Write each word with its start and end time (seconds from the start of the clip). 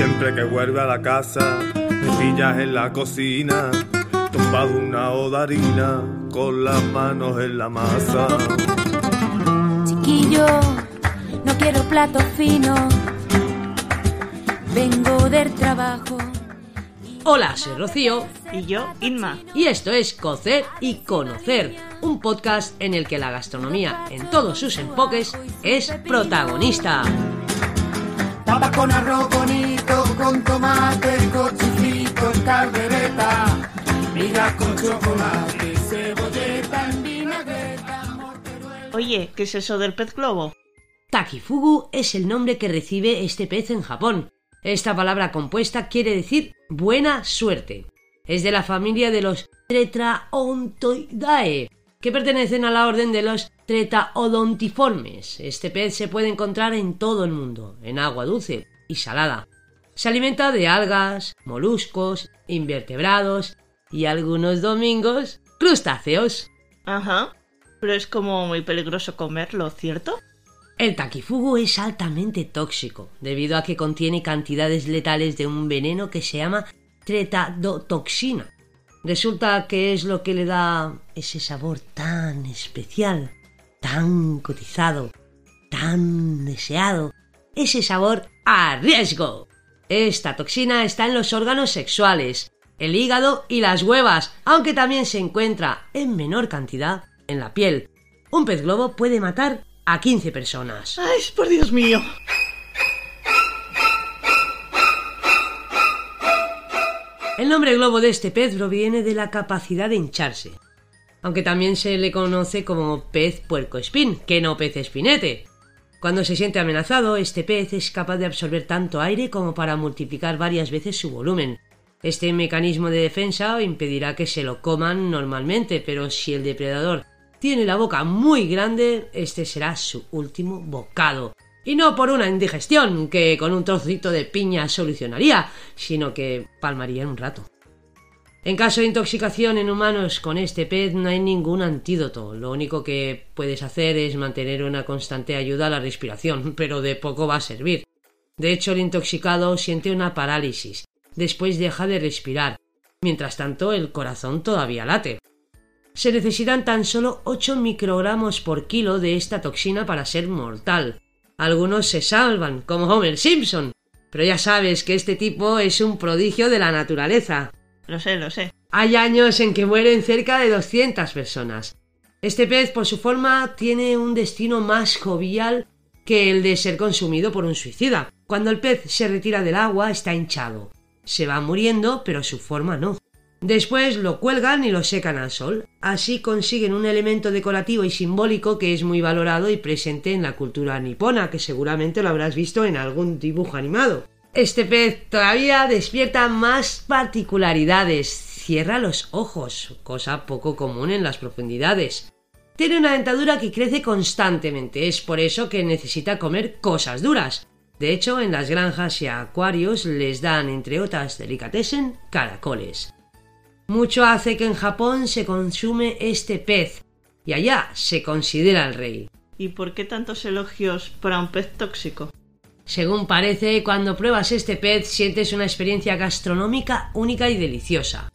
Siempre 0.00 0.34
que 0.34 0.44
vuelve 0.44 0.80
a 0.80 0.86
la 0.86 1.02
casa, 1.02 1.58
me 1.74 2.16
pillas 2.16 2.58
en 2.58 2.72
la 2.72 2.90
cocina, 2.90 3.70
tumbado 4.32 4.78
una 4.78 5.10
odarina, 5.10 6.00
con 6.32 6.64
las 6.64 6.82
manos 6.84 7.38
en 7.38 7.58
la 7.58 7.68
masa. 7.68 8.26
Chiquillo, 9.84 10.46
no 11.44 11.52
quiero 11.58 11.82
plato 11.82 12.18
fino, 12.34 12.74
vengo 14.74 15.28
del 15.28 15.54
trabajo. 15.54 16.16
Hola, 17.24 17.54
soy 17.58 17.76
Rocío 17.76 18.26
Y 18.54 18.64
yo, 18.64 18.94
Inma. 19.02 19.38
y 19.52 19.64
esto 19.66 19.90
es 19.90 20.14
Cocer 20.14 20.64
y 20.80 21.04
Conocer, 21.04 21.76
un 22.00 22.22
podcast 22.22 22.74
en 22.78 22.94
el 22.94 23.06
que 23.06 23.18
la 23.18 23.30
gastronomía 23.30 24.06
en 24.08 24.30
todos 24.30 24.60
sus 24.60 24.78
enfoques 24.78 25.36
es 25.62 25.92
protagonista. 26.08 27.02
Papa 28.50 28.70
con 28.72 28.90
arroz 28.90 29.30
bonito, 29.30 30.02
con 30.18 30.42
tomate, 30.42 31.16
cochifrito, 31.32 32.32
en 32.32 32.42
caldereta, 32.42 33.70
migas 34.12 34.54
con 34.54 34.76
chocolate, 34.76 35.76
cebolleta 35.76 36.90
en 36.90 37.00
vinagreta, 37.00 38.06
morteruela. 38.16 38.90
Oye, 38.92 39.30
¿qué 39.36 39.44
es 39.44 39.54
eso 39.54 39.78
del 39.78 39.94
pez 39.94 40.16
globo? 40.16 40.52
Takifugu 41.10 41.90
es 41.92 42.16
el 42.16 42.26
nombre 42.26 42.58
que 42.58 42.66
recibe 42.66 43.24
este 43.24 43.46
pez 43.46 43.70
en 43.70 43.82
Japón. 43.82 44.32
Esta 44.64 44.96
palabra 44.96 45.30
compuesta 45.30 45.88
quiere 45.88 46.16
decir 46.16 46.56
buena 46.68 47.22
suerte. 47.22 47.86
Es 48.24 48.42
de 48.42 48.50
la 48.50 48.64
familia 48.64 49.12
de 49.12 49.22
los 49.22 49.48
Tetraodontidae, 49.68 51.70
que 52.00 52.12
pertenecen 52.12 52.64
a 52.64 52.70
la 52.70 52.86
orden 52.86 53.12
de 53.12 53.22
los 53.22 53.52
Tretaodontiformes. 53.66 55.38
Este 55.40 55.70
pez 55.70 55.94
se 55.94 56.08
puede 56.08 56.28
encontrar 56.28 56.74
en 56.74 56.98
todo 56.98 57.24
el 57.24 57.30
mundo, 57.30 57.78
en 57.82 57.98
agua 57.98 58.24
dulce 58.24 58.66
y 58.88 58.96
salada. 58.96 59.48
Se 59.94 60.08
alimenta 60.08 60.50
de 60.50 60.66
algas, 60.66 61.36
moluscos, 61.44 62.30
invertebrados 62.46 63.58
y 63.90 64.06
algunos 64.06 64.62
domingos 64.62 65.40
crustáceos. 65.58 66.50
Ajá. 66.86 67.36
Pero 67.80 67.92
es 67.92 68.06
como 68.06 68.46
muy 68.46 68.62
peligroso 68.62 69.16
comerlo, 69.16 69.68
¿cierto? 69.70 70.18
El 70.78 70.96
takifugu 70.96 71.58
es 71.58 71.78
altamente 71.78 72.46
tóxico, 72.46 73.10
debido 73.20 73.58
a 73.58 73.62
que 73.62 73.76
contiene 73.76 74.22
cantidades 74.22 74.88
letales 74.88 75.36
de 75.36 75.46
un 75.46 75.68
veneno 75.68 76.08
que 76.08 76.22
se 76.22 76.38
llama 76.38 76.64
tretadotoxina. 77.04 78.50
Resulta 79.02 79.66
que 79.66 79.92
es 79.92 80.04
lo 80.04 80.22
que 80.22 80.34
le 80.34 80.44
da 80.44 80.98
ese 81.14 81.40
sabor 81.40 81.80
tan 81.80 82.44
especial, 82.46 83.30
tan 83.80 84.40
cotizado, 84.40 85.10
tan 85.70 86.44
deseado, 86.44 87.12
ese 87.54 87.82
sabor 87.82 88.28
a 88.44 88.76
riesgo. 88.76 89.48
Esta 89.88 90.36
toxina 90.36 90.84
está 90.84 91.06
en 91.06 91.14
los 91.14 91.32
órganos 91.32 91.70
sexuales, 91.70 92.52
el 92.78 92.94
hígado 92.94 93.44
y 93.48 93.60
las 93.60 93.82
huevas, 93.82 94.32
aunque 94.44 94.74
también 94.74 95.06
se 95.06 95.18
encuentra 95.18 95.88
en 95.94 96.14
menor 96.14 96.48
cantidad 96.48 97.04
en 97.26 97.40
la 97.40 97.54
piel. 97.54 97.88
Un 98.30 98.44
pez 98.44 98.62
globo 98.62 98.96
puede 98.96 99.18
matar 99.18 99.64
a 99.86 100.00
15 100.00 100.30
personas. 100.30 100.98
¡Ay, 100.98 101.20
por 101.34 101.48
Dios 101.48 101.72
mío! 101.72 102.00
El 107.40 107.48
nombre 107.48 107.72
globo 107.72 108.02
de 108.02 108.10
este 108.10 108.30
pez 108.30 108.54
proviene 108.54 109.02
de 109.02 109.14
la 109.14 109.30
capacidad 109.30 109.88
de 109.88 109.96
hincharse, 109.96 110.50
aunque 111.22 111.40
también 111.40 111.74
se 111.74 111.96
le 111.96 112.12
conoce 112.12 112.66
como 112.66 113.04
pez 113.10 113.40
puercoespín, 113.40 114.16
que 114.26 114.42
no 114.42 114.58
pez 114.58 114.76
espinete. 114.76 115.44
Cuando 116.00 116.22
se 116.22 116.36
siente 116.36 116.58
amenazado, 116.58 117.16
este 117.16 117.42
pez 117.42 117.72
es 117.72 117.90
capaz 117.92 118.18
de 118.18 118.26
absorber 118.26 118.66
tanto 118.66 119.00
aire 119.00 119.30
como 119.30 119.54
para 119.54 119.76
multiplicar 119.76 120.36
varias 120.36 120.70
veces 120.70 120.98
su 120.98 121.12
volumen. 121.12 121.58
Este 122.02 122.30
mecanismo 122.34 122.90
de 122.90 123.00
defensa 123.00 123.62
impedirá 123.62 124.14
que 124.14 124.26
se 124.26 124.42
lo 124.42 124.60
coman 124.60 125.10
normalmente, 125.10 125.80
pero 125.80 126.10
si 126.10 126.34
el 126.34 126.44
depredador 126.44 127.06
tiene 127.38 127.64
la 127.64 127.76
boca 127.76 128.04
muy 128.04 128.48
grande, 128.48 129.08
este 129.14 129.46
será 129.46 129.76
su 129.76 130.04
último 130.10 130.60
bocado. 130.60 131.32
Y 131.64 131.76
no 131.76 131.94
por 131.94 132.10
una 132.10 132.28
indigestión 132.28 133.08
que 133.08 133.36
con 133.38 133.52
un 133.52 133.64
trocito 133.64 134.10
de 134.10 134.24
piña 134.24 134.68
solucionaría, 134.68 135.50
sino 135.74 136.14
que 136.14 136.48
palmaría 136.60 137.02
en 137.02 137.08
un 137.08 137.16
rato. 137.16 137.44
En 138.42 138.56
caso 138.56 138.80
de 138.80 138.86
intoxicación 138.86 139.58
en 139.58 139.68
humanos 139.68 140.18
con 140.18 140.38
este 140.38 140.64
pez 140.64 140.94
no 140.94 141.10
hay 141.10 141.20
ningún 141.20 141.60
antídoto. 141.60 142.34
Lo 142.34 142.50
único 142.50 142.82
que 142.82 143.26
puedes 143.34 143.62
hacer 143.62 143.98
es 143.98 144.16
mantener 144.16 144.62
una 144.62 144.86
constante 144.86 145.36
ayuda 145.36 145.66
a 145.66 145.70
la 145.70 145.80
respiración, 145.80 146.54
pero 146.56 146.80
de 146.80 146.96
poco 146.96 147.26
va 147.26 147.36
a 147.36 147.40
servir. 147.40 147.84
De 148.38 148.52
hecho, 148.52 148.72
el 148.72 148.78
intoxicado 148.78 149.58
siente 149.58 149.90
una 149.90 150.14
parálisis. 150.14 150.86
Después 151.14 151.58
deja 151.58 151.86
de 151.86 151.98
respirar. 151.98 152.56
Mientras 153.02 153.36
tanto, 153.36 153.74
el 153.74 153.92
corazón 153.92 154.42
todavía 154.42 154.86
late. 154.86 155.18
Se 155.92 156.10
necesitan 156.10 156.64
tan 156.64 156.86
solo 156.86 157.20
8 157.24 157.56
microgramos 157.56 158.40
por 158.40 158.66
kilo 158.66 158.98
de 158.98 159.16
esta 159.16 159.42
toxina 159.42 159.84
para 159.84 160.06
ser 160.06 160.28
mortal. 160.28 161.02
Algunos 161.40 161.86
se 161.86 162.02
salvan, 162.02 162.60
como 162.60 162.84
Homer 162.84 163.16
Simpson. 163.16 163.72
Pero 164.10 164.24
ya 164.24 164.36
sabes 164.36 164.84
que 164.84 164.94
este 164.94 165.16
tipo 165.16 165.58
es 165.58 165.80
un 165.80 165.96
prodigio 165.96 166.50
de 166.50 166.58
la 166.58 166.70
naturaleza. 166.70 167.50
Lo 167.86 167.98
sé, 167.98 168.16
lo 168.16 168.30
sé. 168.30 168.52
Hay 168.70 168.94
años 168.94 169.40
en 169.40 169.54
que 169.54 169.64
mueren 169.64 170.02
cerca 170.02 170.38
de 170.38 170.50
200 170.50 171.10
personas. 171.14 171.78
Este 172.20 172.46
pez, 172.46 172.72
por 172.72 172.84
su 172.84 172.98
forma, 172.98 173.56
tiene 173.56 173.96
un 173.96 174.12
destino 174.12 174.60
más 174.60 174.98
jovial 174.98 175.66
que 176.04 176.30
el 176.30 176.42
de 176.42 176.58
ser 176.58 176.76
consumido 176.76 177.32
por 177.32 177.46
un 177.46 177.54
suicida. 177.54 178.12
Cuando 178.26 178.50
el 178.50 178.60
pez 178.60 178.82
se 178.92 179.08
retira 179.08 179.42
del 179.42 179.56
agua 179.56 179.90
está 179.90 180.12
hinchado. 180.12 180.70
Se 181.04 181.26
va 181.26 181.40
muriendo, 181.40 182.04
pero 182.04 182.22
su 182.22 182.38
forma 182.38 182.76
no. 182.76 182.98
Después 183.40 183.96
lo 183.96 184.20
cuelgan 184.20 184.64
y 184.64 184.70
lo 184.70 184.84
secan 184.84 185.16
al 185.16 185.30
sol. 185.30 185.66
Así 185.80 186.20
consiguen 186.20 186.74
un 186.74 186.84
elemento 186.84 187.30
decorativo 187.30 187.84
y 187.84 187.90
simbólico 187.90 188.58
que 188.58 188.74
es 188.74 188.82
muy 188.82 189.00
valorado 189.00 189.48
y 189.48 189.56
presente 189.56 190.12
en 190.12 190.22
la 190.22 190.36
cultura 190.36 190.78
nipona, 190.78 191.30
que 191.30 191.38
seguramente 191.38 192.02
lo 192.02 192.10
habrás 192.10 192.34
visto 192.34 192.66
en 192.66 192.76
algún 192.76 193.18
dibujo 193.18 193.56
animado. 193.56 194.04
Este 194.34 194.64
pez 194.64 195.08
todavía 195.08 195.66
despierta 195.66 196.28
más 196.28 196.84
particularidades. 196.86 198.08
Cierra 198.08 198.78
los 198.78 199.08
ojos, 199.10 199.78
cosa 199.82 200.26
poco 200.26 200.54
común 200.54 200.90
en 200.90 201.02
las 201.02 201.16
profundidades. 201.16 202.12
Tiene 202.56 202.76
una 202.76 202.92
dentadura 202.92 203.40
que 203.40 203.50
crece 203.50 203.80
constantemente, 203.80 204.86
es 204.86 205.00
por 205.00 205.18
eso 205.18 205.48
que 205.48 205.64
necesita 205.64 206.18
comer 206.18 206.58
cosas 206.60 207.00
duras. 207.00 207.46
De 207.78 207.90
hecho, 207.92 208.20
en 208.20 208.32
las 208.32 208.50
granjas 208.50 209.00
y 209.00 209.06
acuarios 209.06 209.86
les 209.86 210.20
dan, 210.20 210.50
entre 210.50 210.78
otras 210.80 211.16
delicatessen, 211.16 211.96
caracoles. 212.10 212.92
Mucho 213.70 214.04
hace 214.04 214.36
que 214.36 214.46
en 214.46 214.54
Japón 214.54 215.06
se 215.06 215.24
consume 215.24 215.96
este 216.00 216.40
pez 216.40 216.82
y 217.24 217.34
allá 217.34 217.70
se 217.72 218.02
considera 218.02 218.66
el 218.66 218.74
rey. 218.74 219.08
¿Y 219.38 219.50
por 219.50 219.74
qué 219.74 219.84
tantos 219.84 220.24
elogios 220.24 220.90
para 221.00 221.20
un 221.20 221.28
pez 221.28 221.52
tóxico? 221.56 222.10
Según 222.64 223.06
parece, 223.06 223.62
cuando 223.62 223.96
pruebas 223.96 224.32
este 224.32 224.56
pez 224.56 224.88
sientes 224.88 225.32
una 225.32 225.44
experiencia 225.44 225.94
gastronómica 225.94 226.90
única 226.94 227.30
y 227.30 227.36
deliciosa. 227.36 228.10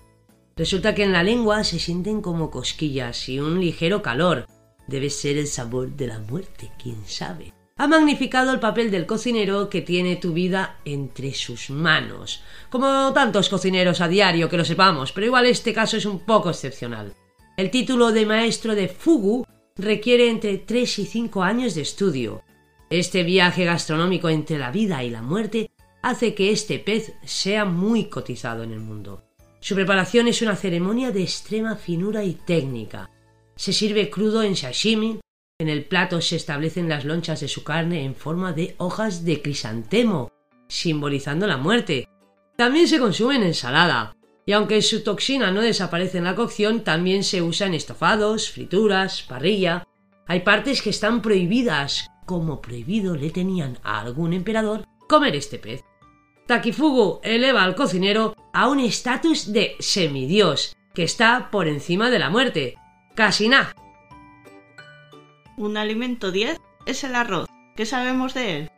Resulta 0.58 0.94
que 0.94 1.04
en 1.04 1.14
la 1.14 1.24
lengua 1.24 1.64
se 1.64 1.80
sienten 1.80 2.20
como 2.20 2.52
cosquillas 2.52 3.30
y 3.30 3.40
un 3.40 3.62
ligero 3.62 4.02
calor. 4.02 4.48
Debe 4.88 5.10
ser 5.10 5.38
el 5.38 5.48
sabor 5.48 5.96
de 5.96 6.08
la 6.08 6.20
muerte, 6.20 6.70
quién 6.84 7.02
sabe. 7.06 7.54
Ha 7.78 7.88
magnificado 7.88 8.54
el 8.54 8.62
papel 8.62 8.90
del 8.90 9.06
cocinero 9.06 9.70
que 9.70 9.82
tiene 9.82 10.16
tu 10.16 10.32
vida 10.32 10.80
entre 10.86 11.34
sus 11.34 11.70
manos. 11.70 12.42
Como 12.70 13.12
tantos 13.12 13.50
cocineros 13.50 14.00
a 14.00 14.08
diario 14.08 14.48
que 14.48 14.56
lo 14.56 14.64
sepamos, 14.64 15.12
pero 15.12 15.28
igual 15.28 15.46
este 15.46 15.74
caso 15.74 15.98
es 15.98 16.06
un 16.06 16.20
poco 16.20 16.50
excepcional. 16.50 17.14
El 17.58 17.72
título 17.72 18.14
de 18.14 18.26
maestro 18.26 18.76
de 18.76 18.88
Fugu 18.88 19.46
requiere 19.76 20.30
entre 20.30 20.58
3 20.58 21.00
y 21.00 21.06
5 21.06 21.44
años 21.44 21.76
de 21.76 21.82
estudio. 21.82 22.44
Este 22.90 23.24
viaje 23.24 23.66
gastronómico 23.66 24.30
entre 24.30 24.58
la 24.58 24.72
vida 24.72 25.04
y 25.04 25.10
la 25.10 25.22
muerte 25.22 25.70
hace 26.02 26.34
que 26.34 26.52
este 26.52 26.80
pez 26.80 27.12
sea 27.26 27.66
muy 27.66 28.06
cotizado 28.06 28.64
en 28.64 28.72
el 28.72 28.80
mundo. 28.80 29.26
Su 29.60 29.76
preparación 29.76 30.30
es 30.30 30.42
una 30.42 30.56
ceremonia 30.56 31.12
de 31.12 31.24
extrema 31.24 31.76
finura 31.76 32.24
y 32.24 32.36
técnica. 32.36 33.10
Se 33.58 33.74
sirve 33.74 34.10
crudo 34.10 34.44
en 34.44 34.56
sashimi, 34.56 35.20
en 35.60 35.70
el 35.70 35.86
plato 35.86 36.20
se 36.20 36.36
establecen 36.36 36.90
las 36.90 37.06
lonchas 37.06 37.40
de 37.40 37.48
su 37.48 37.64
carne 37.64 38.04
en 38.04 38.16
forma 38.16 38.52
de 38.52 38.76
hojas 38.78 39.24
de 39.24 39.42
crisantemo, 39.42 40.32
simbolizando 40.68 41.48
la 41.48 41.58
muerte. 41.58 42.10
También 42.58 42.88
se 42.88 43.00
consume 43.00 43.38
en 43.38 43.44
ensalada, 43.44 44.16
y 44.46 44.52
aunque 44.52 44.82
su 44.82 45.04
toxina 45.04 45.52
no 45.52 45.62
desaparece 45.62 46.18
en 46.18 46.26
la 46.26 46.36
cocción, 46.36 46.84
también 46.84 47.24
se 47.24 47.42
usa 47.42 47.68
en 47.68 47.74
estofados, 47.74 48.52
frituras, 48.52 49.22
parrilla. 49.22 49.88
Hay 50.28 50.42
partes 50.42 50.82
que 50.82 50.90
están 50.90 51.22
prohibidas, 51.22 52.10
como 52.26 52.62
prohibido 52.62 53.16
le 53.16 53.30
tenían 53.30 53.80
a 53.84 54.02
algún 54.02 54.34
emperador 54.34 54.86
comer 55.08 55.36
este 55.36 55.58
pez. 55.58 55.84
Takifugu 56.48 57.22
eleva 57.24 57.64
al 57.64 57.76
cocinero 57.76 58.36
a 58.54 58.68
un 58.68 58.80
estatus 58.82 59.54
de 59.54 59.76
semidios, 59.80 60.76
que 60.94 61.04
está 61.04 61.50
por 61.50 61.68
encima 61.68 62.10
de 62.10 62.20
la 62.20 62.30
muerte. 62.30 62.76
Casi 63.16 63.48
nada. 63.48 63.74
Un 65.58 65.78
alimento 65.78 66.32
10 66.32 66.60
es 66.86 67.04
el 67.04 67.16
arroz. 67.16 67.48
¿Qué 67.76 67.86
sabemos 67.86 68.34
de 68.34 68.58
él? 68.58 68.70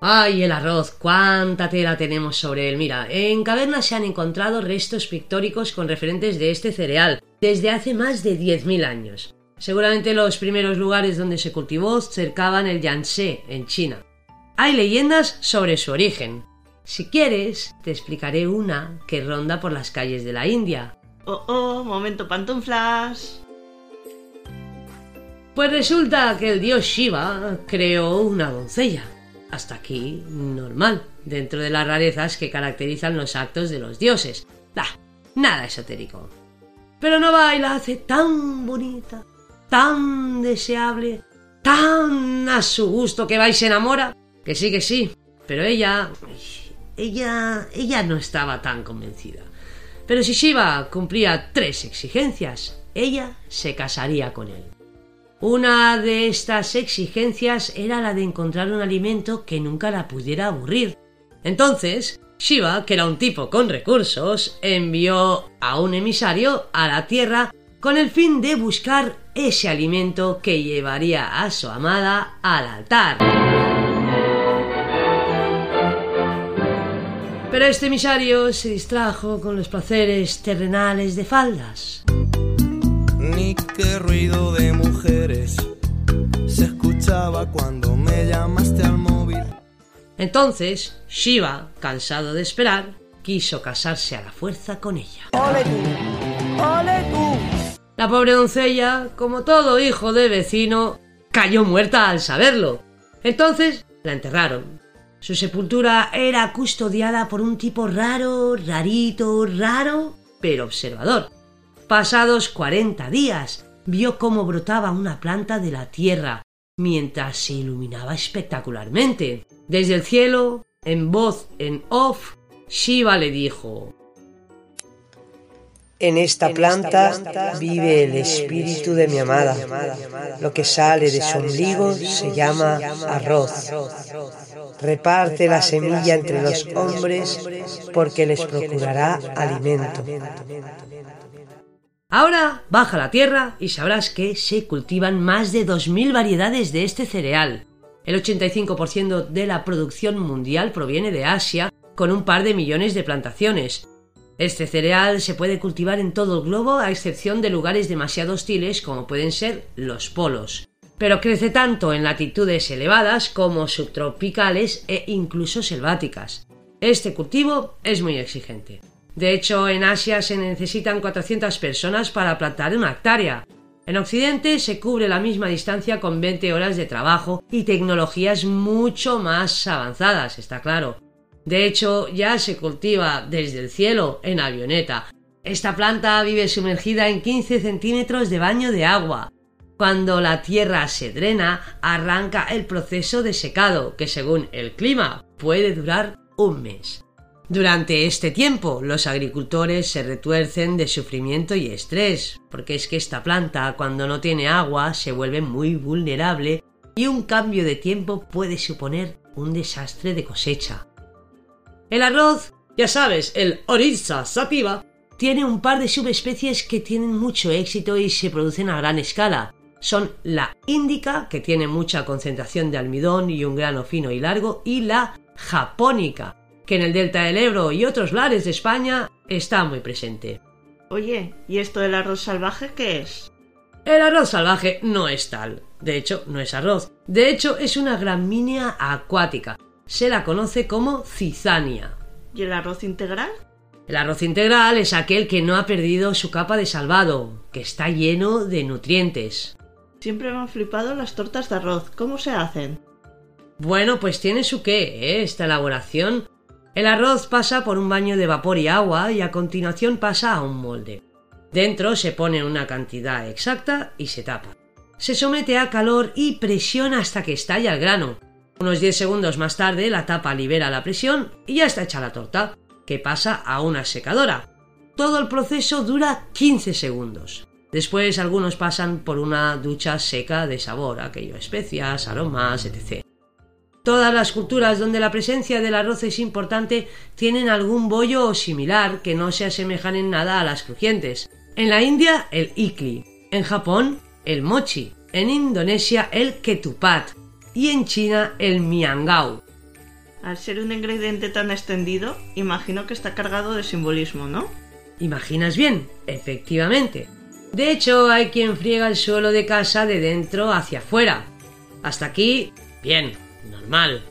Ay, 0.00 0.42
el 0.42 0.52
arroz, 0.52 0.92
cuánta 0.92 1.68
tela 1.68 1.96
tenemos 1.96 2.36
sobre 2.36 2.68
él. 2.68 2.76
Mira, 2.76 3.06
en 3.10 3.42
cavernas 3.42 3.86
se 3.86 3.94
han 3.94 4.04
encontrado 4.04 4.60
restos 4.60 5.06
pictóricos 5.06 5.72
con 5.72 5.88
referentes 5.88 6.38
de 6.38 6.50
este 6.50 6.72
cereal 6.72 7.22
desde 7.40 7.70
hace 7.70 7.94
más 7.94 8.22
de 8.22 8.38
10.000 8.38 8.84
años. 8.84 9.34
Seguramente 9.58 10.14
los 10.14 10.38
primeros 10.38 10.76
lugares 10.76 11.18
donde 11.18 11.38
se 11.38 11.52
cultivó 11.52 12.00
cercaban 12.00 12.66
el 12.66 12.80
Yangtze, 12.80 13.42
en 13.48 13.66
China. 13.66 14.04
Hay 14.56 14.74
leyendas 14.74 15.38
sobre 15.40 15.76
su 15.76 15.92
origen. 15.92 16.44
Si 16.84 17.06
quieres, 17.10 17.74
te 17.82 17.90
explicaré 17.90 18.46
una 18.46 19.00
que 19.06 19.22
ronda 19.22 19.60
por 19.60 19.72
las 19.72 19.90
calles 19.90 20.24
de 20.24 20.32
la 20.32 20.46
India. 20.46 20.96
Oh, 21.26 21.44
oh, 21.48 21.84
momento 21.84 22.28
pantuflas. 22.28 23.42
Pues 25.58 25.72
resulta 25.72 26.36
que 26.38 26.52
el 26.52 26.60
dios 26.60 26.84
Shiva 26.84 27.58
creó 27.66 28.20
una 28.20 28.52
doncella. 28.52 29.02
Hasta 29.50 29.74
aquí, 29.74 30.22
normal, 30.28 31.02
dentro 31.24 31.58
de 31.58 31.68
las 31.68 31.84
rarezas 31.84 32.36
que 32.36 32.48
caracterizan 32.48 33.16
los 33.16 33.34
actos 33.34 33.68
de 33.68 33.80
los 33.80 33.98
dioses. 33.98 34.46
Bah, 34.72 34.86
nada 35.34 35.64
esotérico. 35.64 36.30
Pero 37.00 37.18
Nova 37.18 37.52
la 37.56 37.74
hace 37.74 37.96
tan 37.96 38.66
bonita, 38.68 39.24
tan 39.68 40.42
deseable, 40.42 41.22
tan 41.60 42.48
a 42.48 42.62
su 42.62 42.88
gusto 42.88 43.26
que 43.26 43.38
va 43.38 43.48
y 43.48 43.52
se 43.52 43.66
enamora. 43.66 44.16
Que 44.44 44.54
sí, 44.54 44.70
que 44.70 44.80
sí. 44.80 45.10
Pero 45.48 45.64
ella... 45.64 46.10
Ella... 46.96 47.66
Ella 47.74 48.04
no 48.04 48.16
estaba 48.16 48.62
tan 48.62 48.84
convencida. 48.84 49.42
Pero 50.06 50.22
si 50.22 50.34
Shiva 50.34 50.88
cumplía 50.88 51.50
tres 51.52 51.84
exigencias, 51.84 52.80
ella 52.94 53.32
se 53.48 53.74
casaría 53.74 54.32
con 54.32 54.46
él. 54.46 54.77
Una 55.40 55.98
de 55.98 56.26
estas 56.26 56.74
exigencias 56.74 57.72
era 57.76 58.00
la 58.00 58.12
de 58.12 58.24
encontrar 58.24 58.72
un 58.72 58.80
alimento 58.80 59.44
que 59.44 59.60
nunca 59.60 59.92
la 59.92 60.08
pudiera 60.08 60.48
aburrir. 60.48 60.98
Entonces, 61.44 62.20
Shiva, 62.40 62.84
que 62.84 62.94
era 62.94 63.06
un 63.06 63.18
tipo 63.18 63.48
con 63.48 63.68
recursos, 63.68 64.58
envió 64.62 65.44
a 65.60 65.80
un 65.80 65.94
emisario 65.94 66.66
a 66.72 66.88
la 66.88 67.06
Tierra 67.06 67.54
con 67.78 67.96
el 67.96 68.10
fin 68.10 68.40
de 68.40 68.56
buscar 68.56 69.16
ese 69.32 69.68
alimento 69.68 70.40
que 70.42 70.60
llevaría 70.60 71.40
a 71.40 71.52
su 71.52 71.68
amada 71.68 72.40
al 72.42 72.66
altar. 72.66 73.18
Pero 77.52 77.64
este 77.64 77.86
emisario 77.86 78.52
se 78.52 78.70
distrajo 78.70 79.40
con 79.40 79.56
los 79.56 79.68
placeres 79.68 80.42
terrenales 80.42 81.14
de 81.14 81.24
faldas. 81.24 82.04
Ni 83.38 83.54
qué 83.54 84.00
ruido 84.00 84.50
de 84.50 84.72
mujeres 84.72 85.54
se 86.48 86.64
escuchaba 86.64 87.48
cuando 87.52 87.94
me 87.94 88.26
llamaste 88.26 88.82
al 88.82 88.98
móvil. 88.98 89.44
Entonces, 90.16 91.00
Shiva, 91.08 91.68
cansado 91.78 92.34
de 92.34 92.42
esperar, 92.42 92.96
quiso 93.22 93.62
casarse 93.62 94.16
a 94.16 94.22
la 94.22 94.32
fuerza 94.32 94.80
con 94.80 94.96
ella. 94.96 95.28
¡Ole 95.34 95.62
tú! 95.62 96.62
¡Ole 96.64 97.04
tú! 97.12 97.78
La 97.96 98.08
pobre 98.08 98.32
doncella, 98.32 99.10
como 99.14 99.44
todo 99.44 99.78
hijo 99.78 100.12
de 100.12 100.28
vecino, 100.28 100.98
cayó 101.30 101.62
muerta 101.62 102.10
al 102.10 102.18
saberlo. 102.18 102.82
Entonces 103.22 103.86
la 104.02 104.14
enterraron. 104.14 104.80
Su 105.20 105.36
sepultura 105.36 106.10
era 106.12 106.52
custodiada 106.52 107.28
por 107.28 107.40
un 107.40 107.56
tipo 107.56 107.86
raro, 107.86 108.56
rarito, 108.56 109.46
raro, 109.46 110.16
pero 110.40 110.64
observador. 110.64 111.37
Pasados 111.88 112.50
40 112.50 113.08
días, 113.08 113.64
vio 113.86 114.18
cómo 114.18 114.44
brotaba 114.44 114.90
una 114.90 115.20
planta 115.20 115.58
de 115.58 115.70
la 115.70 115.90
tierra, 115.90 116.42
mientras 116.76 117.38
se 117.38 117.54
iluminaba 117.54 118.14
espectacularmente. 118.14 119.46
Desde 119.68 119.94
el 119.94 120.02
cielo, 120.02 120.66
en 120.84 121.10
voz 121.10 121.48
en 121.58 121.82
off, 121.88 122.34
Shiva 122.68 123.16
le 123.16 123.30
dijo 123.30 123.94
En 125.98 126.18
esta 126.18 126.50
planta 126.50 127.54
vive 127.58 128.04
el 128.04 128.16
espíritu 128.16 128.92
de 128.92 129.08
mi 129.08 129.18
amada. 129.18 129.56
Lo 130.42 130.52
que 130.52 130.64
sale 130.64 131.10
de 131.10 131.22
su 131.22 131.38
ombligo 131.38 131.94
se 131.94 132.34
llama 132.34 132.80
arroz. 133.08 133.72
Reparte 134.82 135.48
la 135.48 135.62
semilla 135.62 136.16
entre 136.16 136.42
los 136.42 136.66
hombres 136.74 137.40
porque 137.94 138.26
les 138.26 138.44
procurará 138.44 139.14
alimento. 139.34 140.04
Ahora 142.10 142.62
baja 142.70 142.96
la 142.96 143.10
tierra 143.10 143.56
y 143.60 143.68
sabrás 143.68 144.08
que 144.08 144.34
se 144.34 144.66
cultivan 144.66 145.20
más 145.20 145.52
de 145.52 145.66
2.000 145.66 146.14
variedades 146.14 146.72
de 146.72 146.84
este 146.84 147.04
cereal. 147.04 147.66
El 148.06 148.22
85% 148.22 149.28
de 149.28 149.46
la 149.46 149.62
producción 149.62 150.18
mundial 150.18 150.72
proviene 150.72 151.10
de 151.10 151.26
Asia, 151.26 151.70
con 151.94 152.10
un 152.10 152.22
par 152.22 152.44
de 152.44 152.54
millones 152.54 152.94
de 152.94 153.02
plantaciones. 153.02 153.86
Este 154.38 154.66
cereal 154.66 155.20
se 155.20 155.34
puede 155.34 155.58
cultivar 155.58 155.98
en 155.98 156.14
todo 156.14 156.38
el 156.38 156.44
globo 156.48 156.78
a 156.78 156.90
excepción 156.90 157.42
de 157.42 157.50
lugares 157.50 157.90
demasiado 157.90 158.32
hostiles 158.32 158.80
como 158.80 159.06
pueden 159.06 159.30
ser 159.30 159.66
los 159.76 160.08
polos. 160.08 160.66
Pero 160.96 161.20
crece 161.20 161.50
tanto 161.50 161.92
en 161.92 162.04
latitudes 162.04 162.70
elevadas 162.70 163.28
como 163.28 163.68
subtropicales 163.68 164.82
e 164.88 165.04
incluso 165.08 165.62
selváticas. 165.62 166.46
Este 166.80 167.12
cultivo 167.12 167.76
es 167.84 168.00
muy 168.00 168.16
exigente. 168.16 168.80
De 169.18 169.34
hecho, 169.34 169.68
en 169.68 169.82
Asia 169.82 170.22
se 170.22 170.36
necesitan 170.36 171.00
400 171.00 171.58
personas 171.58 172.12
para 172.12 172.38
plantar 172.38 172.76
una 172.76 172.92
hectárea. 172.92 173.44
En 173.84 173.96
Occidente 173.96 174.60
se 174.60 174.78
cubre 174.78 175.08
la 175.08 175.18
misma 175.18 175.48
distancia 175.48 175.98
con 175.98 176.20
20 176.20 176.52
horas 176.52 176.76
de 176.76 176.86
trabajo 176.86 177.42
y 177.50 177.64
tecnologías 177.64 178.44
mucho 178.44 179.18
más 179.18 179.66
avanzadas, 179.66 180.38
está 180.38 180.60
claro. 180.60 181.00
De 181.44 181.66
hecho, 181.66 182.06
ya 182.06 182.38
se 182.38 182.58
cultiva 182.58 183.26
desde 183.28 183.58
el 183.58 183.70
cielo 183.70 184.20
en 184.22 184.38
avioneta. 184.38 185.08
Esta 185.42 185.74
planta 185.74 186.22
vive 186.22 186.46
sumergida 186.46 187.08
en 187.08 187.20
15 187.20 187.58
centímetros 187.58 188.30
de 188.30 188.38
baño 188.38 188.70
de 188.70 188.84
agua. 188.84 189.32
Cuando 189.76 190.20
la 190.20 190.42
tierra 190.42 190.86
se 190.86 191.12
drena, 191.12 191.80
arranca 191.82 192.44
el 192.44 192.66
proceso 192.66 193.24
de 193.24 193.32
secado, 193.32 193.96
que 193.96 194.06
según 194.06 194.48
el 194.52 194.76
clima 194.76 195.24
puede 195.38 195.74
durar 195.74 196.20
un 196.36 196.62
mes. 196.62 197.04
Durante 197.50 198.04
este 198.04 198.30
tiempo, 198.30 198.80
los 198.82 199.06
agricultores 199.06 199.90
se 199.90 200.02
retuercen 200.02 200.76
de 200.76 200.86
sufrimiento 200.86 201.54
y 201.54 201.68
estrés, 201.68 202.38
porque 202.50 202.74
es 202.74 202.88
que 202.88 202.96
esta 202.96 203.22
planta, 203.22 203.74
cuando 203.74 204.06
no 204.06 204.20
tiene 204.20 204.48
agua, 204.48 204.92
se 204.92 205.12
vuelve 205.12 205.40
muy 205.40 205.74
vulnerable 205.74 206.62
y 206.94 207.06
un 207.06 207.22
cambio 207.22 207.64
de 207.64 207.76
tiempo 207.76 208.28
puede 208.28 208.58
suponer 208.58 209.18
un 209.34 209.54
desastre 209.54 210.12
de 210.12 210.24
cosecha. 210.24 210.88
El 211.88 212.02
arroz, 212.02 212.52
ya 212.76 212.86
sabes, 212.86 213.32
el 213.34 213.60
Oryza 213.66 214.26
sativa, 214.26 214.84
tiene 215.16 215.42
un 215.42 215.62
par 215.62 215.80
de 215.80 215.88
subespecies 215.88 216.64
que 216.64 216.80
tienen 216.80 217.16
mucho 217.16 217.50
éxito 217.50 217.96
y 217.96 218.10
se 218.10 218.28
producen 218.28 218.68
a 218.68 218.76
gran 218.76 218.98
escala. 218.98 219.54
Son 219.80 220.12
la 220.22 220.54
índica, 220.66 221.28
que 221.30 221.40
tiene 221.40 221.66
mucha 221.66 222.04
concentración 222.04 222.70
de 222.70 222.76
almidón 222.76 223.30
y 223.30 223.44
un 223.46 223.56
grano 223.56 223.84
fino 223.84 224.10
y 224.10 224.20
largo, 224.20 224.60
y 224.66 224.82
la 224.82 225.18
japónica, 225.34 226.36
que 226.68 226.76
en 226.76 226.82
el 226.82 226.92
delta 226.92 227.24
del 227.24 227.38
Ebro 227.38 227.72
y 227.72 227.86
otros 227.86 228.12
lares 228.12 228.44
de 228.44 228.50
España 228.50 229.10
está 229.26 229.64
muy 229.64 229.80
presente. 229.80 230.42
Oye, 230.90 231.34
¿y 231.48 231.58
esto 231.58 231.80
del 231.80 231.94
arroz 231.94 232.20
salvaje 232.20 232.72
qué 232.76 233.00
es? 233.00 233.32
El 233.86 234.02
arroz 234.02 234.28
salvaje 234.28 234.78
no 234.82 235.08
es 235.08 235.30
tal. 235.30 235.62
De 235.80 235.96
hecho, 235.96 236.24
no 236.26 236.40
es 236.40 236.52
arroz. 236.52 236.92
De 237.06 237.30
hecho, 237.30 237.56
es 237.56 237.78
una 237.78 237.96
gramínea 237.96 238.76
acuática. 238.78 239.56
Se 239.86 240.10
la 240.10 240.24
conoce 240.24 240.66
como 240.66 241.04
cizania. 241.04 241.96
¿Y 242.34 242.42
el 242.42 242.52
arroz 242.52 242.84
integral? 242.84 243.30
El 243.86 243.96
arroz 243.96 244.20
integral 244.20 244.76
es 244.76 244.92
aquel 244.92 245.26
que 245.26 245.40
no 245.40 245.56
ha 245.56 245.64
perdido 245.64 246.14
su 246.14 246.30
capa 246.30 246.58
de 246.58 246.66
salvado, 246.66 247.46
que 247.50 247.62
está 247.62 247.88
lleno 247.88 248.44
de 248.44 248.64
nutrientes. 248.64 249.56
Siempre 250.00 250.30
me 250.30 250.36
han 250.36 250.48
flipado 250.48 250.94
las 250.94 251.14
tortas 251.14 251.48
de 251.48 251.56
arroz. 251.56 251.90
¿Cómo 251.96 252.18
se 252.18 252.32
hacen? 252.32 252.78
Bueno, 253.56 253.98
pues 253.98 254.20
tiene 254.20 254.44
su 254.44 254.62
qué, 254.62 254.82
¿eh? 254.82 255.22
esta 255.22 255.46
elaboración. 255.46 256.28
El 256.78 256.86
arroz 256.86 257.26
pasa 257.26 257.64
por 257.64 257.76
un 257.76 257.88
baño 257.88 258.16
de 258.16 258.28
vapor 258.28 258.56
y 258.56 258.68
agua 258.68 259.10
y 259.10 259.20
a 259.20 259.32
continuación 259.32 259.96
pasa 259.96 260.34
a 260.34 260.42
un 260.42 260.58
molde. 260.58 261.02
Dentro 261.50 261.96
se 261.96 262.12
pone 262.12 262.44
una 262.44 262.68
cantidad 262.68 263.28
exacta 263.28 263.94
y 263.98 264.06
se 264.06 264.22
tapa. 264.22 264.56
Se 264.96 265.16
somete 265.16 265.58
a 265.58 265.70
calor 265.70 266.12
y 266.14 266.36
presión 266.36 266.94
hasta 266.94 267.24
que 267.24 267.32
estalla 267.32 267.74
el 267.74 267.80
grano. 267.80 268.20
Unos 268.60 268.78
10 268.78 268.96
segundos 268.96 269.38
más 269.38 269.56
tarde 269.56 269.90
la 269.90 270.06
tapa 270.06 270.32
libera 270.36 270.70
la 270.70 270.84
presión 270.84 271.32
y 271.48 271.56
ya 271.56 271.66
está 271.66 271.82
hecha 271.82 271.98
la 271.98 272.12
torta, 272.12 272.56
que 272.86 273.00
pasa 273.00 273.34
a 273.34 273.60
una 273.60 273.84
secadora. 273.84 274.48
Todo 274.94 275.18
el 275.18 275.26
proceso 275.26 275.82
dura 275.82 276.28
15 276.32 276.74
segundos. 276.74 277.48
Después 277.72 278.20
algunos 278.20 278.54
pasan 278.54 279.00
por 279.00 279.18
una 279.18 279.56
ducha 279.56 279.98
seca 279.98 280.46
de 280.46 280.60
sabor, 280.60 281.00
aquello 281.00 281.34
especias, 281.34 282.06
aromas, 282.06 282.66
etc. 282.66 283.02
Todas 283.88 284.12
las 284.12 284.32
culturas 284.32 284.78
donde 284.78 285.00
la 285.00 285.10
presencia 285.10 285.62
del 285.62 285.74
arroz 285.74 286.02
es 286.02 286.18
importante 286.18 286.88
tienen 287.14 287.48
algún 287.48 287.88
bollo 287.88 288.26
o 288.26 288.34
similar 288.34 289.00
que 289.00 289.14
no 289.14 289.32
se 289.32 289.46
asemejan 289.46 289.96
en 289.96 290.10
nada 290.10 290.42
a 290.42 290.44
las 290.44 290.62
crujientes. 290.62 291.30
En 291.56 291.70
la 291.70 291.80
India, 291.80 292.28
el 292.30 292.52
ikli. 292.54 293.06
En 293.30 293.44
Japón, 293.44 293.98
el 294.26 294.42
mochi. 294.42 294.92
En 295.14 295.30
Indonesia, 295.30 296.10
el 296.12 296.34
ketupat. 296.42 297.12
Y 297.54 297.70
en 297.70 297.86
China, 297.86 298.34
el 298.38 298.60
miangao. 298.60 299.42
Al 300.22 300.36
ser 300.36 300.60
un 300.60 300.70
ingrediente 300.70 301.30
tan 301.30 301.50
extendido, 301.50 302.14
imagino 302.34 302.86
que 302.86 302.92
está 302.92 303.14
cargado 303.14 303.54
de 303.54 303.62
simbolismo, 303.62 304.26
¿no? 304.26 304.50
¿Imaginas 305.00 305.56
bien? 305.56 305.88
Efectivamente. 306.06 307.08
De 307.54 307.70
hecho, 307.70 308.10
hay 308.10 308.26
quien 308.26 308.58
friega 308.58 308.86
el 308.86 308.96
suelo 308.96 309.32
de 309.32 309.46
casa 309.46 309.86
de 309.86 309.98
dentro 309.98 310.52
hacia 310.52 310.80
afuera. 310.80 311.24
Hasta 311.82 312.04
aquí, 312.04 312.52
bien, 312.82 313.12
normal. 313.48 314.02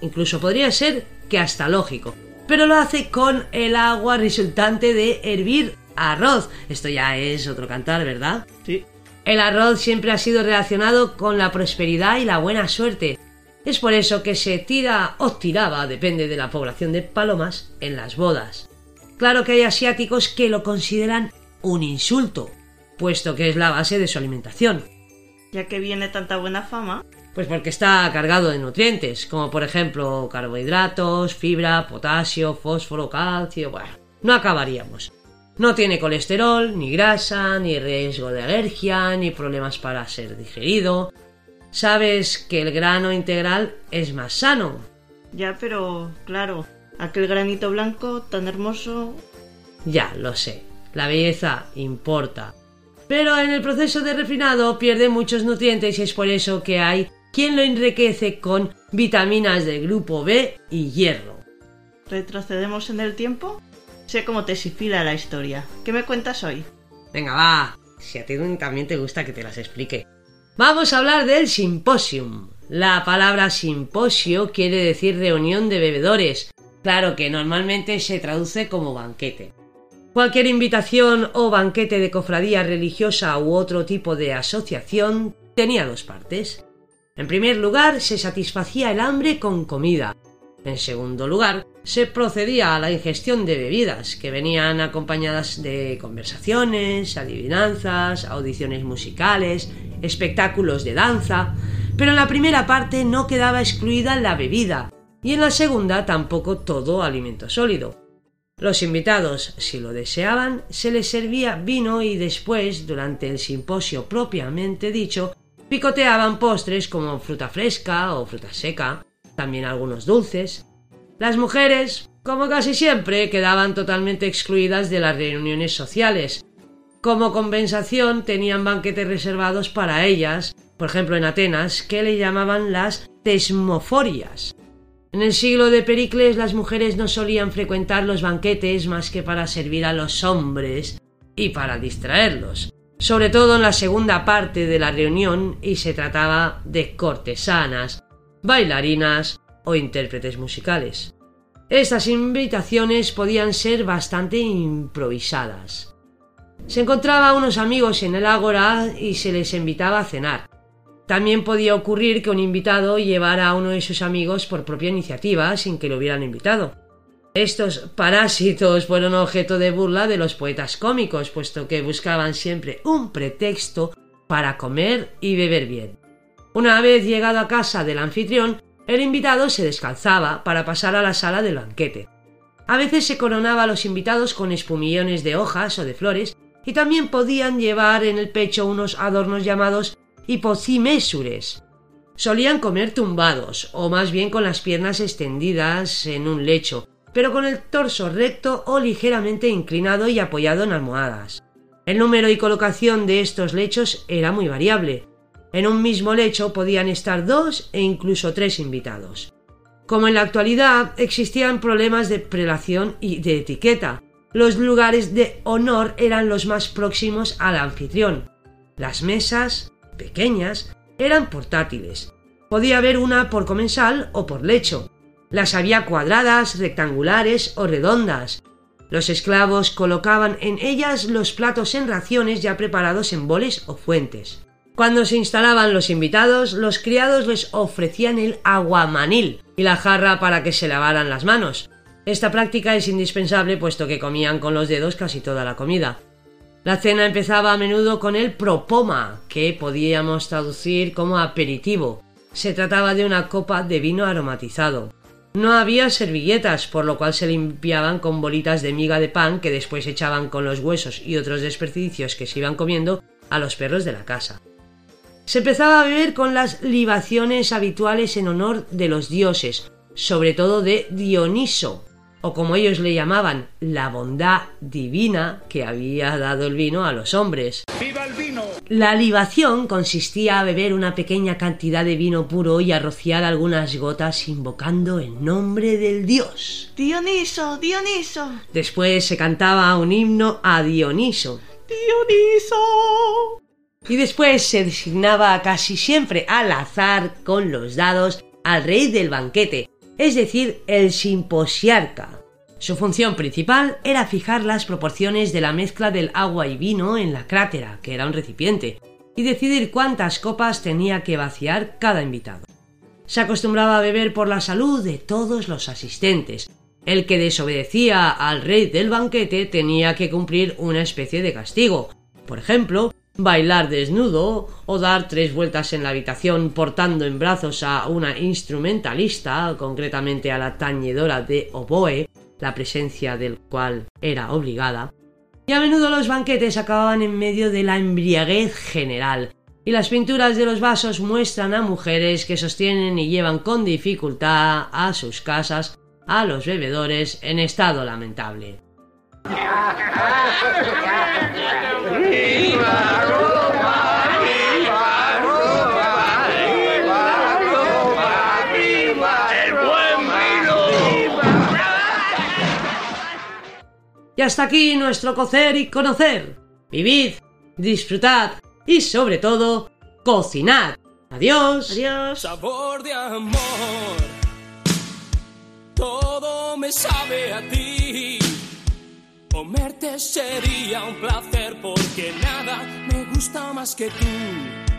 Incluso 0.00 0.40
podría 0.40 0.70
ser 0.70 1.06
que 1.28 1.38
hasta 1.38 1.68
lógico. 1.68 2.14
Pero 2.46 2.66
lo 2.66 2.74
hace 2.74 3.10
con 3.10 3.46
el 3.52 3.76
agua 3.76 4.16
resultante 4.16 4.94
de 4.94 5.20
hervir 5.24 5.76
arroz. 5.96 6.50
Esto 6.68 6.88
ya 6.88 7.16
es 7.16 7.46
otro 7.48 7.68
cantar, 7.68 8.04
¿verdad? 8.04 8.46
Sí. 8.66 8.84
El 9.24 9.40
arroz 9.40 9.80
siempre 9.80 10.10
ha 10.10 10.18
sido 10.18 10.42
relacionado 10.42 11.16
con 11.16 11.38
la 11.38 11.52
prosperidad 11.52 12.18
y 12.18 12.24
la 12.24 12.38
buena 12.38 12.68
suerte. 12.68 13.18
Es 13.64 13.78
por 13.78 13.92
eso 13.92 14.24
que 14.24 14.34
se 14.34 14.58
tira 14.58 15.14
o 15.18 15.32
tiraba, 15.32 15.86
depende 15.86 16.26
de 16.26 16.36
la 16.36 16.50
población 16.50 16.92
de 16.92 17.02
palomas, 17.02 17.72
en 17.80 17.94
las 17.94 18.16
bodas. 18.16 18.68
Claro 19.18 19.44
que 19.44 19.52
hay 19.52 19.62
asiáticos 19.62 20.28
que 20.28 20.48
lo 20.48 20.64
consideran 20.64 21.32
un 21.62 21.84
insulto, 21.84 22.50
puesto 22.98 23.36
que 23.36 23.48
es 23.48 23.54
la 23.54 23.70
base 23.70 24.00
de 24.00 24.08
su 24.08 24.18
alimentación. 24.18 24.84
Ya 25.52 25.66
que 25.66 25.78
viene 25.78 26.08
tanta 26.08 26.38
buena 26.38 26.62
fama, 26.62 27.04
Pues 27.34 27.46
porque 27.46 27.70
está 27.70 28.10
cargado 28.12 28.50
de 28.50 28.58
nutrientes, 28.58 29.26
como 29.26 29.50
por 29.50 29.62
ejemplo 29.62 30.28
carbohidratos, 30.30 31.34
fibra, 31.34 31.86
potasio, 31.88 32.54
fósforo, 32.54 33.08
calcio, 33.08 33.70
bueno, 33.70 33.88
no 34.22 34.34
acabaríamos. 34.34 35.12
No 35.56 35.74
tiene 35.74 35.98
colesterol, 35.98 36.78
ni 36.78 36.90
grasa, 36.92 37.58
ni 37.58 37.78
riesgo 37.78 38.28
de 38.30 38.42
alergia, 38.42 39.16
ni 39.16 39.30
problemas 39.30 39.78
para 39.78 40.06
ser 40.08 40.36
digerido. 40.36 41.12
Sabes 41.70 42.38
que 42.38 42.60
el 42.62 42.70
grano 42.72 43.12
integral 43.12 43.76
es 43.90 44.12
más 44.12 44.34
sano. 44.34 44.80
ya 45.32 45.56
pero 45.58 46.10
claro, 46.26 46.66
aquel 46.98 47.26
granito 47.28 47.70
blanco 47.70 48.22
tan 48.22 48.46
hermoso, 48.48 49.14
Ya, 49.86 50.12
lo 50.16 50.36
sé, 50.36 50.64
la 50.94 51.06
belleza 51.06 51.66
importa. 51.74 52.54
Pero 53.08 53.38
en 53.38 53.50
el 53.50 53.62
proceso 53.62 54.00
de 54.00 54.14
refinado 54.14 54.78
pierde 54.78 55.08
muchos 55.08 55.44
nutrientes 55.44 55.98
y 55.98 56.02
es 56.02 56.12
por 56.12 56.28
eso 56.28 56.62
que 56.62 56.78
hay 56.78 57.08
quien 57.32 57.56
lo 57.56 57.62
enriquece 57.62 58.40
con 58.40 58.74
vitaminas 58.92 59.64
del 59.64 59.82
grupo 59.82 60.22
B 60.22 60.58
y 60.70 60.90
hierro. 60.90 61.40
retrocedemos 62.08 62.90
en 62.90 63.00
el 63.00 63.16
tiempo. 63.16 63.60
Sé 64.06 64.24
cómo 64.24 64.44
te 64.44 64.54
sifila 64.54 65.02
la 65.02 65.14
historia. 65.14 65.64
¿Qué 65.84 65.92
me 65.92 66.04
cuentas 66.04 66.44
hoy? 66.44 66.62
Venga, 67.12 67.34
va, 67.34 67.78
si 67.98 68.18
a 68.18 68.26
ti 68.26 68.34
también 68.58 68.86
te 68.86 68.98
gusta 68.98 69.24
que 69.24 69.32
te 69.32 69.42
las 69.42 69.56
explique. 69.56 70.06
Vamos 70.58 70.92
a 70.92 70.98
hablar 70.98 71.24
del 71.24 71.48
simposium. 71.48 72.50
La 72.68 73.02
palabra 73.04 73.48
simposio 73.48 74.52
quiere 74.52 74.84
decir 74.84 75.18
reunión 75.18 75.70
de 75.70 75.78
bebedores. 75.78 76.50
Claro 76.82 77.16
que 77.16 77.30
normalmente 77.30 77.98
se 78.00 78.18
traduce 78.18 78.68
como 78.68 78.92
banquete. 78.92 79.54
Cualquier 80.12 80.46
invitación 80.46 81.30
o 81.32 81.48
banquete 81.48 81.98
de 81.98 82.10
cofradía 82.10 82.62
religiosa 82.62 83.38
u 83.38 83.54
otro 83.54 83.86
tipo 83.86 84.16
de 84.16 84.34
asociación 84.34 85.34
tenía 85.54 85.86
dos 85.86 86.02
partes. 86.02 86.64
En 87.22 87.28
primer 87.28 87.56
lugar, 87.56 88.00
se 88.00 88.18
satisfacía 88.18 88.90
el 88.90 88.98
hambre 88.98 89.38
con 89.38 89.64
comida. 89.64 90.16
En 90.64 90.76
segundo 90.76 91.28
lugar, 91.28 91.68
se 91.84 92.08
procedía 92.08 92.74
a 92.74 92.80
la 92.80 92.90
ingestión 92.90 93.46
de 93.46 93.56
bebidas, 93.56 94.16
que 94.16 94.32
venían 94.32 94.80
acompañadas 94.80 95.62
de 95.62 95.98
conversaciones, 96.00 97.16
adivinanzas, 97.16 98.24
audiciones 98.24 98.82
musicales, 98.82 99.70
espectáculos 100.02 100.82
de 100.82 100.94
danza, 100.94 101.54
pero 101.96 102.10
en 102.10 102.16
la 102.16 102.26
primera 102.26 102.66
parte 102.66 103.04
no 103.04 103.28
quedaba 103.28 103.60
excluida 103.60 104.16
la 104.16 104.34
bebida, 104.34 104.92
y 105.22 105.34
en 105.34 105.42
la 105.42 105.52
segunda 105.52 106.04
tampoco 106.04 106.58
todo 106.58 107.04
alimento 107.04 107.48
sólido. 107.48 108.02
Los 108.58 108.82
invitados, 108.82 109.54
si 109.58 109.78
lo 109.78 109.92
deseaban, 109.92 110.64
se 110.70 110.90
les 110.90 111.08
servía 111.08 111.54
vino 111.54 112.02
y 112.02 112.16
después, 112.16 112.84
durante 112.84 113.30
el 113.30 113.38
simposio 113.38 114.06
propiamente 114.06 114.90
dicho, 114.90 115.32
picoteaban 115.72 116.38
postres 116.38 116.86
como 116.86 117.18
fruta 117.18 117.48
fresca 117.48 118.12
o 118.12 118.26
fruta 118.26 118.52
seca, 118.52 119.06
también 119.34 119.64
algunos 119.64 120.04
dulces. 120.04 120.66
Las 121.18 121.38
mujeres, 121.38 122.10
como 122.22 122.46
casi 122.50 122.74
siempre, 122.74 123.30
quedaban 123.30 123.72
totalmente 123.72 124.26
excluidas 124.26 124.90
de 124.90 125.00
las 125.00 125.16
reuniones 125.16 125.72
sociales. 125.72 126.44
Como 127.00 127.32
compensación 127.32 128.26
tenían 128.26 128.64
banquetes 128.64 129.08
reservados 129.08 129.70
para 129.70 130.04
ellas, 130.04 130.54
por 130.76 130.90
ejemplo 130.90 131.16
en 131.16 131.24
Atenas, 131.24 131.82
que 131.82 132.02
le 132.02 132.18
llamaban 132.18 132.70
las 132.70 133.08
tesmoforias. 133.24 134.54
En 135.10 135.22
el 135.22 135.32
siglo 135.32 135.70
de 135.70 135.82
Pericles 135.82 136.36
las 136.36 136.52
mujeres 136.52 136.98
no 136.98 137.08
solían 137.08 137.50
frecuentar 137.50 138.04
los 138.04 138.20
banquetes 138.20 138.88
más 138.88 139.10
que 139.10 139.22
para 139.22 139.46
servir 139.46 139.86
a 139.86 139.94
los 139.94 140.22
hombres 140.22 141.00
y 141.34 141.48
para 141.48 141.78
distraerlos, 141.78 142.74
sobre 143.02 143.30
todo 143.30 143.56
en 143.56 143.62
la 143.62 143.72
segunda 143.72 144.24
parte 144.24 144.64
de 144.64 144.78
la 144.78 144.92
reunión 144.92 145.58
y 145.60 145.74
se 145.74 145.92
trataba 145.92 146.62
de 146.64 146.94
cortesanas, 146.94 148.04
bailarinas 148.44 149.40
o 149.64 149.74
intérpretes 149.74 150.38
musicales. 150.38 151.12
Estas 151.68 152.06
invitaciones 152.06 153.10
podían 153.10 153.54
ser 153.54 153.82
bastante 153.82 154.38
improvisadas. 154.38 155.96
Se 156.68 156.82
encontraba 156.82 157.32
unos 157.32 157.58
amigos 157.58 158.04
en 158.04 158.14
el 158.14 158.24
ágora 158.24 158.94
y 158.96 159.14
se 159.14 159.32
les 159.32 159.52
invitaba 159.52 159.98
a 159.98 160.04
cenar. 160.04 160.48
También 161.08 161.42
podía 161.42 161.74
ocurrir 161.74 162.22
que 162.22 162.30
un 162.30 162.38
invitado 162.38 162.98
llevara 162.98 163.48
a 163.48 163.54
uno 163.54 163.70
de 163.70 163.80
sus 163.80 164.00
amigos 164.00 164.46
por 164.46 164.64
propia 164.64 164.90
iniciativa 164.90 165.56
sin 165.56 165.78
que 165.78 165.88
lo 165.88 165.96
hubieran 165.96 166.22
invitado. 166.22 166.81
Estos 167.34 167.78
parásitos 167.94 168.86
fueron 168.86 169.14
objeto 169.14 169.58
de 169.58 169.70
burla 169.70 170.06
de 170.06 170.18
los 170.18 170.34
poetas 170.34 170.76
cómicos, 170.76 171.30
puesto 171.30 171.66
que 171.66 171.80
buscaban 171.80 172.34
siempre 172.34 172.82
un 172.84 173.10
pretexto 173.10 173.92
para 174.26 174.58
comer 174.58 175.14
y 175.22 175.34
beber 175.34 175.66
bien. 175.66 175.98
Una 176.52 176.82
vez 176.82 177.06
llegado 177.06 177.38
a 177.38 177.48
casa 177.48 177.84
del 177.84 177.96
anfitrión, 177.96 178.60
el 178.86 179.00
invitado 179.00 179.48
se 179.48 179.64
descalzaba 179.64 180.44
para 180.44 180.66
pasar 180.66 180.94
a 180.94 181.00
la 181.00 181.14
sala 181.14 181.40
del 181.40 181.54
banquete. 181.54 182.06
A 182.66 182.76
veces 182.76 183.06
se 183.06 183.16
coronaba 183.16 183.62
a 183.62 183.66
los 183.66 183.86
invitados 183.86 184.34
con 184.34 184.52
espumillones 184.52 185.24
de 185.24 185.36
hojas 185.36 185.78
o 185.78 185.86
de 185.86 185.94
flores, 185.94 186.36
y 186.66 186.74
también 186.74 187.08
podían 187.08 187.58
llevar 187.58 188.04
en 188.04 188.18
el 188.18 188.28
pecho 188.28 188.66
unos 188.66 188.98
adornos 188.98 189.42
llamados 189.42 189.96
hipocimésures. 190.26 191.62
Solían 192.14 192.60
comer 192.60 192.92
tumbados, 192.92 193.70
o 193.72 193.88
más 193.88 194.12
bien 194.12 194.28
con 194.28 194.44
las 194.44 194.60
piernas 194.60 195.00
extendidas 195.00 196.06
en 196.06 196.28
un 196.28 196.44
lecho, 196.44 196.86
pero 197.12 197.32
con 197.32 197.44
el 197.44 197.60
torso 197.60 198.08
recto 198.08 198.64
o 198.66 198.80
ligeramente 198.80 199.48
inclinado 199.48 200.08
y 200.08 200.18
apoyado 200.18 200.64
en 200.64 200.72
almohadas. 200.72 201.42
El 201.84 201.98
número 201.98 202.28
y 202.28 202.36
colocación 202.36 203.06
de 203.06 203.20
estos 203.20 203.54
lechos 203.54 204.04
era 204.08 204.30
muy 204.30 204.48
variable. 204.48 205.08
En 205.52 205.66
un 205.66 205.82
mismo 205.82 206.14
lecho 206.14 206.52
podían 206.52 206.88
estar 206.88 207.26
dos 207.26 207.68
e 207.72 207.80
incluso 207.80 208.32
tres 208.32 208.58
invitados. 208.58 209.32
Como 209.86 210.08
en 210.08 210.14
la 210.14 210.22
actualidad 210.22 210.94
existían 210.96 211.60
problemas 211.60 212.08
de 212.08 212.20
prelación 212.20 212.96
y 213.00 213.20
de 213.20 213.38
etiqueta, 213.38 214.02
los 214.32 214.56
lugares 214.56 215.12
de 215.12 215.40
honor 215.44 215.94
eran 215.98 216.28
los 216.28 216.46
más 216.46 216.68
próximos 216.68 217.36
al 217.38 217.56
anfitrión. 217.56 218.30
Las 218.76 219.02
mesas, 219.02 219.72
pequeñas, 219.98 220.74
eran 220.98 221.28
portátiles. 221.28 222.14
Podía 222.48 222.78
haber 222.78 222.96
una 222.96 223.28
por 223.28 223.44
comensal 223.44 224.10
o 224.12 224.24
por 224.24 224.44
lecho. 224.44 224.90
Las 225.32 225.54
había 225.54 225.86
cuadradas, 225.86 226.58
rectangulares 226.58 227.54
o 227.56 227.66
redondas. 227.66 228.42
Los 228.90 229.08
esclavos 229.08 229.70
colocaban 229.70 230.36
en 230.40 230.58
ellas 230.60 231.06
los 231.06 231.32
platos 231.32 231.74
en 231.74 231.88
raciones 231.88 232.42
ya 232.42 232.58
preparados 232.58 233.14
en 233.14 233.26
boles 233.26 233.64
o 233.66 233.76
fuentes. 233.76 234.44
Cuando 234.74 235.06
se 235.06 235.16
instalaban 235.16 235.72
los 235.72 235.88
invitados, 235.88 236.52
los 236.52 236.78
criados 236.78 237.26
les 237.26 237.48
ofrecían 237.52 238.18
el 238.18 238.38
aguamanil 238.44 239.40
y 239.56 239.62
la 239.62 239.76
jarra 239.76 240.20
para 240.20 240.42
que 240.42 240.52
se 240.52 240.68
lavaran 240.68 241.08
las 241.08 241.24
manos. 241.24 241.70
Esta 242.04 242.30
práctica 242.30 242.76
es 242.76 242.88
indispensable 242.88 243.56
puesto 243.56 243.86
que 243.86 243.98
comían 243.98 244.38
con 244.38 244.52
los 244.52 244.68
dedos 244.68 244.96
casi 244.96 245.20
toda 245.20 245.44
la 245.44 245.56
comida. 245.56 245.98
La 246.64 246.76
cena 246.76 247.06
empezaba 247.06 247.52
a 247.52 247.56
menudo 247.56 247.98
con 247.98 248.16
el 248.16 248.34
propoma, 248.34 249.20
que 249.28 249.56
podíamos 249.58 250.28
traducir 250.28 250.94
como 250.94 251.18
aperitivo. 251.18 252.02
Se 252.32 252.52
trataba 252.52 252.94
de 252.94 253.04
una 253.04 253.28
copa 253.28 253.62
de 253.62 253.80
vino 253.80 254.04
aromatizado. 254.04 254.92
No 255.34 255.54
había 255.54 255.88
servilletas, 255.88 256.66
por 256.66 256.84
lo 256.84 256.98
cual 256.98 257.14
se 257.14 257.26
limpiaban 257.26 258.00
con 258.00 258.20
bolitas 258.20 258.60
de 258.60 258.74
miga 258.74 259.00
de 259.00 259.08
pan 259.08 259.40
que 259.40 259.50
después 259.50 259.86
echaban 259.86 260.28
con 260.28 260.44
los 260.44 260.60
huesos 260.60 261.00
y 261.04 261.16
otros 261.16 261.40
desperdicios 261.40 262.16
que 262.16 262.26
se 262.26 262.40
iban 262.40 262.54
comiendo 262.54 263.02
a 263.30 263.38
los 263.38 263.56
perros 263.56 263.84
de 263.84 263.92
la 263.92 264.04
casa. 264.04 264.42
Se 265.24 265.38
empezaba 265.38 265.80
a 265.80 265.86
beber 265.86 266.12
con 266.12 266.34
las 266.34 266.62
libaciones 266.62 267.52
habituales 267.52 268.16
en 268.16 268.28
honor 268.28 268.66
de 268.70 268.88
los 268.88 269.08
dioses, 269.08 269.72
sobre 269.94 270.34
todo 270.34 270.60
de 270.60 270.86
Dioniso, 270.90 271.86
o 272.20 272.34
como 272.34 272.56
ellos 272.56 272.78
le 272.78 272.92
llamaban, 272.92 273.48
la 273.60 273.88
bondad 273.88 274.42
divina 274.60 275.42
que 275.48 275.64
había 275.64 276.18
dado 276.18 276.46
el 276.46 276.54
vino 276.54 276.84
a 276.84 276.92
los 276.92 277.14
hombres. 277.14 277.64
¡Viva 277.80 278.06
el 278.06 278.12
vino! 278.12 278.31
La 278.68 278.94
libación 278.94 279.66
consistía 279.66 280.40
a 280.40 280.44
beber 280.44 280.72
una 280.72 280.94
pequeña 280.94 281.36
cantidad 281.36 281.84
de 281.84 281.96
vino 281.96 282.28
puro 282.28 282.60
y 282.60 282.72
a 282.72 282.78
rociar 282.78 283.24
algunas 283.24 283.76
gotas 283.76 284.28
invocando 284.28 284.98
el 285.00 285.22
nombre 285.22 285.76
del 285.76 286.06
dios. 286.06 286.72
Dioniso, 286.76 287.58
Dioniso. 287.58 288.30
Después 288.52 289.04
se 289.04 289.16
cantaba 289.16 289.76
un 289.76 289.92
himno 289.92 290.40
a 290.42 290.62
Dioniso. 290.62 291.40
Dioniso. 291.68 293.40
Y 293.88 293.96
después 293.96 294.42
se 294.42 294.64
designaba 294.64 295.42
casi 295.42 295.76
siempre 295.76 296.24
al 296.28 296.52
azar 296.52 297.16
con 297.24 297.50
los 297.50 297.74
dados 297.74 298.24
al 298.44 298.62
rey 298.62 298.90
del 298.92 299.10
banquete, 299.10 299.68
es 299.98 300.14
decir, 300.14 300.62
el 300.66 300.92
simposiarca. 300.92 302.21
Su 302.62 302.76
función 302.76 303.16
principal 303.16 303.78
era 303.82 304.06
fijar 304.06 304.44
las 304.44 304.66
proporciones 304.66 305.32
de 305.32 305.40
la 305.40 305.52
mezcla 305.52 305.90
del 305.90 306.12
agua 306.14 306.46
y 306.46 306.56
vino 306.56 306.96
en 306.96 307.12
la 307.12 307.26
crátera, 307.26 307.80
que 307.82 307.92
era 307.92 308.06
un 308.06 308.12
recipiente, 308.12 308.78
y 309.16 309.24
decidir 309.24 309.72
cuántas 309.72 310.20
copas 310.20 310.62
tenía 310.62 311.02
que 311.02 311.16
vaciar 311.16 311.78
cada 311.80 312.02
invitado. 312.02 312.46
Se 313.04 313.20
acostumbraba 313.20 313.78
a 313.78 313.80
beber 313.80 314.14
por 314.14 314.28
la 314.28 314.40
salud 314.40 314.80
de 314.84 314.98
todos 314.98 315.48
los 315.48 315.68
asistentes. 315.68 316.48
El 316.86 317.04
que 317.04 317.18
desobedecía 317.18 318.10
al 318.10 318.42
rey 318.42 318.66
del 318.66 318.90
banquete 318.90 319.44
tenía 319.46 319.96
que 319.96 320.08
cumplir 320.08 320.54
una 320.58 320.82
especie 320.82 321.20
de 321.20 321.34
castigo. 321.34 321.90
Por 322.26 322.38
ejemplo, 322.38 322.94
bailar 323.16 323.70
desnudo 323.70 324.48
o 324.66 324.78
dar 324.78 325.08
tres 325.08 325.34
vueltas 325.34 325.72
en 325.72 325.82
la 325.82 325.88
habitación 325.88 326.50
portando 326.50 327.06
en 327.06 327.18
brazos 327.18 327.64
a 327.64 327.88
una 327.88 328.16
instrumentalista, 328.16 329.56
concretamente 329.58 330.30
a 330.30 330.38
la 330.38 330.56
tañedora 330.56 331.22
de 331.22 331.50
oboe, 331.52 332.08
la 332.42 332.54
presencia 332.54 333.16
del 333.16 333.38
cual 333.38 333.86
era 334.00 334.32
obligada, 334.32 334.92
y 335.46 335.52
a 335.52 335.60
menudo 335.60 335.90
los 335.90 336.08
banquetes 336.08 336.56
acababan 336.56 337.00
en 337.00 337.16
medio 337.16 337.52
de 337.52 337.62
la 337.62 337.78
embriaguez 337.78 338.56
general, 338.56 339.32
y 339.64 339.70
las 339.70 339.88
pinturas 339.88 340.36
de 340.36 340.44
los 340.44 340.58
vasos 340.58 340.98
muestran 340.98 341.54
a 341.54 341.62
mujeres 341.62 342.26
que 342.26 342.36
sostienen 342.36 342.98
y 342.98 343.08
llevan 343.08 343.38
con 343.38 343.64
dificultad 343.64 344.66
a 344.72 344.92
sus 344.92 345.20
casas 345.20 345.78
a 346.08 346.24
los 346.24 346.44
bebedores 346.44 347.20
en 347.22 347.38
estado 347.38 347.84
lamentable. 347.84 348.58
Y 364.16 364.22
hasta 364.22 364.44
aquí 364.44 364.76
nuestro 364.76 365.14
cocer 365.14 365.56
y 365.56 365.70
conocer. 365.70 366.36
Vivid, 366.70 367.14
disfrutad 367.56 368.32
y 368.66 368.80
sobre 368.80 369.18
todo, 369.18 369.70
cocinad. 370.04 370.76
Adiós. 371.10 371.70
Adiós. 371.70 372.20
Sabor 372.20 372.82
de 372.82 372.92
amor. 372.92 373.38
Todo 375.74 376.56
me 376.56 376.70
sabe 376.72 377.32
a 377.32 377.40
ti. 377.48 378.18
Comerte 379.30 379.98
sería 379.98 380.84
un 380.84 380.96
placer 380.96 381.60
porque 381.60 382.14
nada 382.22 382.62
me 382.92 383.04
gusta 383.06 383.52
más 383.52 383.74
que 383.74 383.88
tú. 383.88 384.71